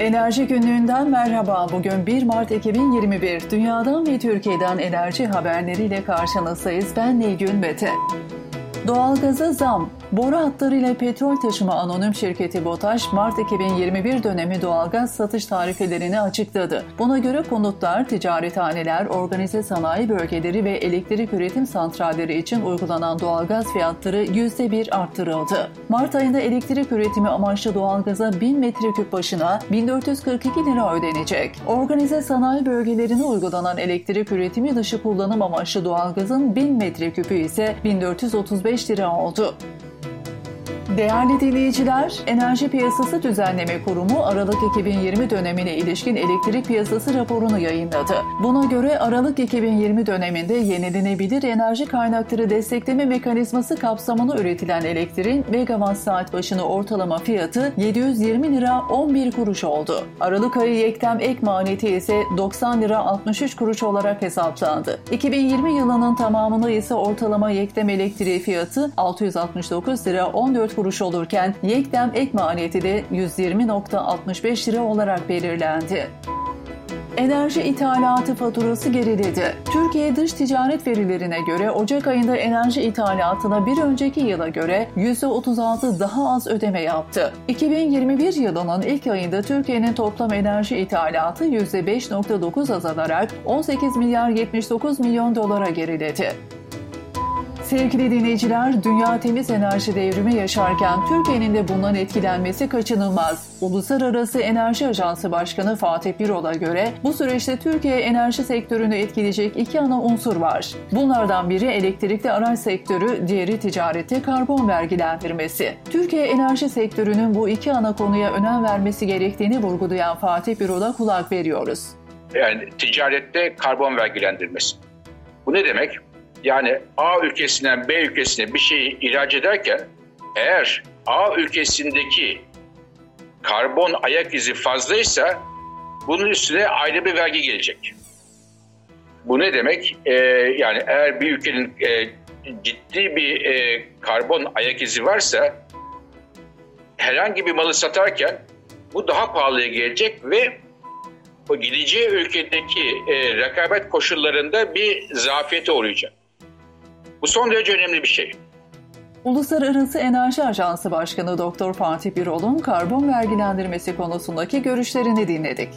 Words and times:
Enerji 0.00 0.46
günlüğünden 0.46 1.10
merhaba. 1.10 1.66
Bugün 1.72 2.06
1 2.06 2.22
Mart 2.22 2.50
2021. 2.50 3.50
Dünyadan 3.50 4.06
ve 4.06 4.18
Türkiye'den 4.18 4.78
enerji 4.78 5.26
haberleriyle 5.26 6.04
karşınızdayız. 6.04 6.92
Ben 6.96 7.20
Nilgün 7.20 7.56
Mete. 7.56 7.90
Doğalgaza 8.86 9.52
zam. 9.52 9.90
Boru 10.12 10.36
hatlarıyla 10.36 10.94
petrol 10.94 11.36
taşıma 11.36 11.74
anonim 11.74 12.14
şirketi 12.14 12.64
BOTAŞ, 12.64 13.12
Mart 13.12 13.38
2021 13.38 14.22
dönemi 14.22 14.62
doğalgaz 14.62 15.14
satış 15.14 15.46
tarifelerini 15.46 16.20
açıkladı. 16.20 16.84
Buna 16.98 17.18
göre 17.18 17.42
konutlar, 17.50 18.08
ticarethaneler, 18.08 19.06
organize 19.06 19.62
sanayi 19.62 20.08
bölgeleri 20.08 20.64
ve 20.64 20.70
elektrik 20.70 21.32
üretim 21.32 21.66
santralleri 21.66 22.38
için 22.38 22.62
uygulanan 22.62 23.18
doğalgaz 23.18 23.72
fiyatları 23.72 24.24
%1 24.24 24.90
arttırıldı. 24.90 25.70
Mart 25.88 26.14
ayında 26.14 26.40
elektrik 26.40 26.92
üretimi 26.92 27.28
amaçlı 27.28 27.74
doğalgaza 27.74 28.40
1000 28.40 28.58
metreküp 28.58 29.12
başına 29.12 29.58
1442 29.70 30.60
lira 30.60 30.94
ödenecek. 30.94 31.62
Organize 31.66 32.22
sanayi 32.22 32.66
bölgelerine 32.66 33.24
uygulanan 33.24 33.78
elektrik 33.78 34.32
üretimi 34.32 34.76
dışı 34.76 35.02
kullanım 35.02 35.42
amaçlı 35.42 35.84
doğalgazın 35.84 36.56
1000 36.56 36.76
metreküpü 36.76 37.34
ise 37.34 37.76
1435 37.84 38.90
lira 38.90 39.16
oldu. 39.16 39.54
Değerli 40.98 41.40
dinleyiciler, 41.40 42.18
Enerji 42.26 42.68
Piyasası 42.68 43.22
Düzenleme 43.22 43.82
Kurumu 43.84 44.22
Aralık 44.22 44.56
2020 44.70 45.30
dönemine 45.30 45.76
ilişkin 45.76 46.16
elektrik 46.16 46.66
piyasası 46.66 47.14
raporunu 47.14 47.58
yayınladı. 47.58 48.14
Buna 48.42 48.64
göre 48.64 48.98
Aralık 48.98 49.38
2020 49.38 50.06
döneminde 50.06 50.54
yenilenebilir 50.54 51.42
enerji 51.42 51.86
kaynakları 51.86 52.50
destekleme 52.50 53.04
mekanizması 53.04 53.76
kapsamında 53.76 54.36
üretilen 54.36 54.82
elektriğin 54.82 55.44
megawatt 55.50 55.98
saat 55.98 56.32
başına 56.32 56.62
ortalama 56.62 57.18
fiyatı 57.18 57.72
720 57.76 58.56
lira 58.56 58.82
11 58.90 59.32
kuruş 59.32 59.64
oldu. 59.64 60.04
Aralık 60.20 60.56
ayı 60.56 60.74
yektem 60.74 61.20
ek 61.20 61.38
maliyeti 61.42 61.88
ise 61.88 62.22
90 62.36 62.82
lira 62.82 62.98
63 62.98 63.56
kuruş 63.56 63.82
olarak 63.82 64.22
hesaplandı. 64.22 65.00
2020 65.12 65.74
yılının 65.74 66.14
tamamında 66.14 66.70
ise 66.70 66.94
ortalama 66.94 67.50
yektem 67.50 67.88
elektriği 67.88 68.38
fiyatı 68.38 68.90
669 68.96 70.06
lira 70.06 70.26
14 70.26 70.74
kuruş 70.74 70.87
olurken 71.02 71.54
yektem 71.62 72.10
ek 72.14 72.30
maliyeti 72.32 72.82
de 72.82 73.04
120.65 73.12 74.72
lira 74.72 74.82
olarak 74.82 75.28
belirlendi. 75.28 76.08
Enerji 77.18 77.62
ithalatı 77.62 78.34
faturası 78.34 78.88
geriledi. 78.88 79.56
Türkiye 79.72 80.16
dış 80.16 80.32
ticaret 80.32 80.86
verilerine 80.86 81.38
göre 81.46 81.70
Ocak 81.70 82.06
ayında 82.06 82.36
enerji 82.36 82.82
ithalatına 82.82 83.66
bir 83.66 83.82
önceki 83.82 84.20
yıla 84.20 84.48
göre 84.48 84.88
%36 84.96 86.00
daha 86.00 86.34
az 86.34 86.46
ödeme 86.46 86.82
yaptı. 86.82 87.32
2021 87.48 88.34
yılının 88.34 88.82
ilk 88.82 89.06
ayında 89.06 89.42
Türkiye'nin 89.42 89.92
toplam 89.92 90.32
enerji 90.32 90.76
ithalatı 90.76 91.44
%5.9 91.44 92.74
azalarak 92.74 93.34
18 93.44 93.96
milyar 93.96 94.30
79 94.30 95.00
milyon 95.00 95.34
dolara 95.34 95.70
geriledi. 95.70 96.57
Sevgili 97.68 98.10
dinleyiciler, 98.10 98.84
dünya 98.84 99.20
temiz 99.20 99.50
enerji 99.50 99.94
devrimi 99.94 100.34
yaşarken 100.34 100.98
Türkiye'nin 101.08 101.54
de 101.54 101.68
bundan 101.68 101.94
etkilenmesi 101.94 102.68
kaçınılmaz. 102.68 103.58
Uluslararası 103.60 104.40
Enerji 104.40 104.86
Ajansı 104.86 105.32
Başkanı 105.32 105.76
Fatih 105.76 106.12
Birol'a 106.18 106.52
göre 106.52 106.92
bu 107.04 107.12
süreçte 107.12 107.56
Türkiye 107.56 108.00
enerji 108.00 108.42
sektörünü 108.42 108.96
etkileyecek 108.96 109.56
iki 109.56 109.80
ana 109.80 110.02
unsur 110.02 110.36
var. 110.36 110.74
Bunlardan 110.92 111.50
biri 111.50 111.64
elektrikli 111.64 112.30
araç 112.30 112.58
sektörü, 112.58 113.28
diğeri 113.28 113.60
ticarette 113.60 114.22
karbon 114.22 114.68
vergilendirmesi. 114.68 115.74
Türkiye 115.90 116.26
enerji 116.26 116.68
sektörünün 116.68 117.34
bu 117.34 117.48
iki 117.48 117.72
ana 117.72 117.96
konuya 117.96 118.32
önem 118.32 118.64
vermesi 118.64 119.06
gerektiğini 119.06 119.62
vurgulayan 119.62 120.18
Fatih 120.18 120.60
Birol'a 120.60 120.92
kulak 120.92 121.32
veriyoruz. 121.32 121.88
Yani 122.34 122.68
ticarette 122.78 123.54
karbon 123.54 123.96
vergilendirmesi. 123.96 124.76
Bu 125.46 125.52
ne 125.52 125.64
demek? 125.64 126.07
Yani 126.44 126.80
A 126.96 127.20
ülkesinden 127.20 127.88
B 127.88 128.02
ülkesine 128.02 128.54
bir 128.54 128.58
şeyi 128.58 128.98
ihraç 129.00 129.34
ederken 129.34 129.80
eğer 130.36 130.82
A 131.06 131.34
ülkesindeki 131.36 132.40
karbon 133.42 133.94
ayak 134.02 134.34
izi 134.34 134.54
fazlaysa 134.54 135.42
bunun 136.06 136.26
üstüne 136.26 136.68
ayrı 136.68 137.04
bir 137.04 137.14
vergi 137.14 137.42
gelecek. 137.42 137.94
Bu 139.24 139.38
ne 139.38 139.52
demek? 139.52 139.96
Ee, 140.06 140.12
yani 140.58 140.82
eğer 140.86 141.20
bir 141.20 141.32
ülkenin 141.32 141.74
e, 141.80 142.10
ciddi 142.62 143.16
bir 143.16 143.44
e, 143.44 143.84
karbon 144.00 144.52
ayak 144.54 144.82
izi 144.82 145.04
varsa 145.04 145.66
herhangi 146.96 147.46
bir 147.46 147.52
malı 147.52 147.74
satarken 147.74 148.38
bu 148.94 149.08
daha 149.08 149.32
pahalıya 149.32 149.66
gelecek 149.66 150.24
ve 150.24 150.58
o 151.48 151.56
gideceği 151.56 152.08
ülkedeki 152.08 152.94
e, 153.08 153.36
rekabet 153.36 153.88
koşullarında 153.88 154.74
bir 154.74 155.14
zafiyete 155.14 155.72
uğrayacak. 155.72 156.12
Bu 157.22 157.26
son 157.26 157.50
derece 157.50 157.72
önemli 157.72 158.02
bir 158.02 158.08
şey. 158.08 158.32
Uluslararası 159.24 159.98
Enerji 159.98 160.42
Ajansı 160.42 160.90
Başkanı 160.90 161.38
Doktor 161.38 161.74
Fatih 161.74 162.16
Birol'un 162.16 162.58
karbon 162.58 163.08
vergilendirmesi 163.08 163.96
konusundaki 163.96 164.62
görüşlerini 164.62 165.28
dinledik. 165.28 165.68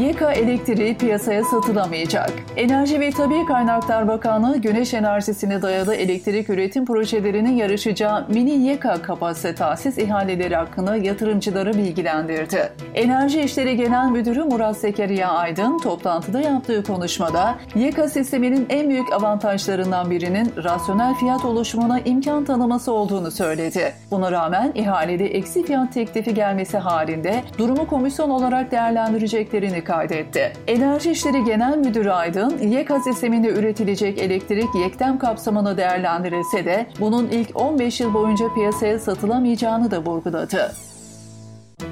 YK 0.00 0.22
elektriği 0.22 0.96
piyasaya 0.96 1.44
satılamayacak. 1.44 2.32
Enerji 2.56 3.00
ve 3.00 3.10
Tabi 3.10 3.46
Kaynaklar 3.46 4.08
Bakanlığı 4.08 4.58
güneş 4.58 4.94
enerjisine 4.94 5.62
dayalı 5.62 5.94
elektrik 5.94 6.50
üretim 6.50 6.84
projelerinin 6.86 7.52
yarışacağı 7.52 8.26
mini 8.28 8.50
YK 8.50 8.82
kapasite 9.02 9.54
tahsis 9.54 9.98
ihaleleri 9.98 10.56
hakkında 10.56 10.96
yatırımcıları 10.96 11.74
bilgilendirdi. 11.74 12.72
Enerji 12.94 13.40
İşleri 13.40 13.76
Genel 13.76 14.10
Müdürü 14.10 14.44
Murat 14.44 14.76
Zekeriya 14.76 15.28
Aydın 15.28 15.78
toplantıda 15.78 16.40
yaptığı 16.40 16.82
konuşmada 16.82 17.54
YK 17.74 18.10
sisteminin 18.10 18.66
en 18.68 18.88
büyük 18.88 19.12
avantajlarından 19.12 20.10
birinin 20.10 20.52
rasyonel 20.64 21.14
fiyat 21.14 21.44
oluşumuna 21.44 22.00
imkan 22.00 22.44
tanıması 22.44 22.92
olduğunu 22.92 23.30
söyledi. 23.30 23.92
Buna 24.10 24.32
rağmen 24.32 24.72
ihalede 24.74 25.26
eksi 25.26 25.62
fiyat 25.62 25.92
teklifi 25.92 26.34
gelmesi 26.34 26.78
halinde 26.78 27.42
durumu 27.58 27.86
komisyon 27.86 28.30
olarak 28.30 28.70
değerlendireceklerini 28.70 29.83
kaydetti. 29.84 30.52
Enerji 30.66 31.10
İşleri 31.10 31.44
Genel 31.44 31.78
Müdürü 31.78 32.10
Aydın, 32.10 32.58
YK 32.58 32.90
sisteminde 33.04 33.48
üretilecek 33.48 34.18
elektrik 34.18 34.74
yektem 34.74 35.18
kapsamını 35.18 35.76
değerlendirilse 35.76 36.64
de 36.64 36.86
bunun 37.00 37.28
ilk 37.28 37.60
15 37.60 38.00
yıl 38.00 38.14
boyunca 38.14 38.54
piyasaya 38.54 38.98
satılamayacağını 38.98 39.90
da 39.90 40.04
vurguladı. 40.04 40.72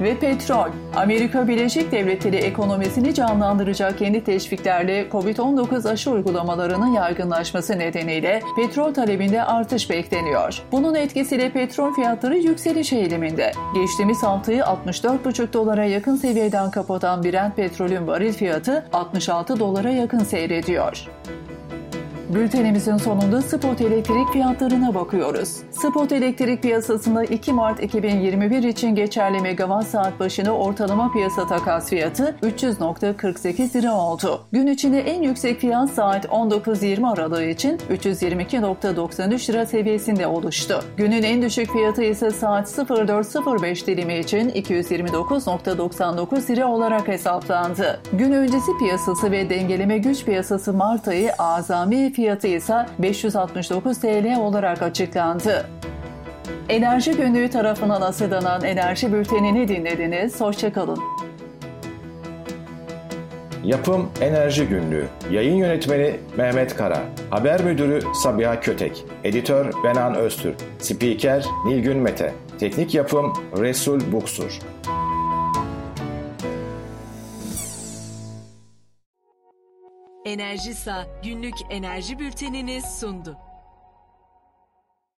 Ve 0.03 0.19
petrol. 0.19 0.71
Amerika 0.97 1.49
Birleşik 1.49 1.93
Devletleri 1.93 2.37
ekonomisini 2.37 3.15
canlandıracak 3.15 4.01
yeni 4.01 4.25
teşviklerle 4.25 5.09
COVID-19 5.13 5.89
aşı 5.91 6.11
uygulamalarının 6.11 6.87
yaygınlaşması 6.87 7.79
nedeniyle 7.79 8.43
petrol 8.57 8.95
talebinde 8.95 9.45
artış 9.45 9.91
bekleniyor. 9.91 10.63
Bunun 10.73 10.95
etkisiyle 10.95 11.53
petrol 11.53 11.95
fiyatları 11.95 12.39
yükseliş 12.39 12.93
eğiliminde. 12.93 13.53
Geçtiğimiz 13.75 14.23
haftayı 14.23 14.61
64,5 14.63 15.53
dolara 15.53 15.85
yakın 15.85 16.17
seviyeden 16.17 16.71
kapatan 16.71 17.25
Brent 17.25 17.57
petrolün 17.57 18.07
varil 18.07 18.33
fiyatı 18.33 18.87
66 18.93 19.61
dolara 19.61 19.91
yakın 19.91 20.19
seyrediyor. 20.19 21.09
Bültenimizin 22.35 22.97
sonunda 22.97 23.43
spot 23.43 23.81
elektrik 23.81 24.29
fiyatlarına 24.33 24.95
bakıyoruz. 24.95 25.57
Spot 25.71 26.13
elektrik 26.13 26.63
piyasasında 26.63 27.25
2 27.25 27.53
Mart 27.53 27.83
2021 27.83 28.63
için 28.63 28.95
geçerli 28.95 29.41
megawatt 29.41 29.87
saat 29.87 30.21
başına 30.21 30.57
ortalama 30.57 31.13
piyasa 31.13 31.47
takas 31.47 31.91
fiyatı 31.91 32.37
300.48 32.43 33.77
lira 33.77 33.95
oldu. 33.95 34.41
Gün 34.53 34.67
içinde 34.67 35.01
en 35.01 35.23
yüksek 35.23 35.61
fiyat 35.61 35.91
saat 35.91 36.25
19.20 36.25 37.13
aralığı 37.13 37.45
için 37.45 37.79
322.93 37.79 39.53
lira 39.53 39.67
seviyesinde 39.67 40.27
oluştu. 40.27 40.85
Günün 40.97 41.23
en 41.23 41.43
düşük 41.43 41.73
fiyatı 41.73 42.03
ise 42.03 42.31
saat 42.31 42.69
04.05 42.69 43.87
dilimi 43.87 44.19
için 44.19 44.49
229.99 44.49 46.51
lira 46.51 46.69
olarak 46.69 47.09
hesaplandı. 47.09 48.01
Gün 48.13 48.33
öncesi 48.33 48.71
piyasası 48.79 49.31
ve 49.31 49.51
dengeleme 49.51 49.99
güç 49.99 50.25
piyasası 50.25 50.73
Mart 50.73 51.09
ayı 51.09 51.33
azami 51.39 52.13
fiyatı 52.13 52.22
ise 52.49 52.87
569 52.99 54.01
TL 54.01 54.37
olarak 54.39 54.83
açıklandı. 54.83 55.67
Enerji 56.69 57.13
Günlüğü 57.17 57.51
tarafından 57.51 58.01
asılanan 58.01 58.65
enerji 58.65 59.13
bültenini 59.13 59.69
dinlediniz. 59.69 60.41
Hoşçakalın. 60.41 60.99
Yapım 63.65 64.11
Enerji 64.21 64.67
Günlüğü 64.67 65.07
Yayın 65.31 65.55
Yönetmeni 65.55 66.17
Mehmet 66.37 66.77
Kara 66.77 66.99
Haber 67.31 67.65
Müdürü 67.65 68.03
Sabiha 68.23 68.61
Kötek 68.61 69.05
Editör 69.25 69.73
Benan 69.85 70.15
Öztürk 70.15 70.57
Spiker 70.79 71.45
Nilgün 71.67 71.97
Mete 71.97 72.33
Teknik 72.59 72.95
Yapım 72.95 73.33
Resul 73.57 74.13
Buksur 74.13 74.59
Enerjisa 80.33 81.07
günlük 81.23 81.55
enerji 81.71 82.19
bültenini 82.19 82.83
sundu. 82.83 83.39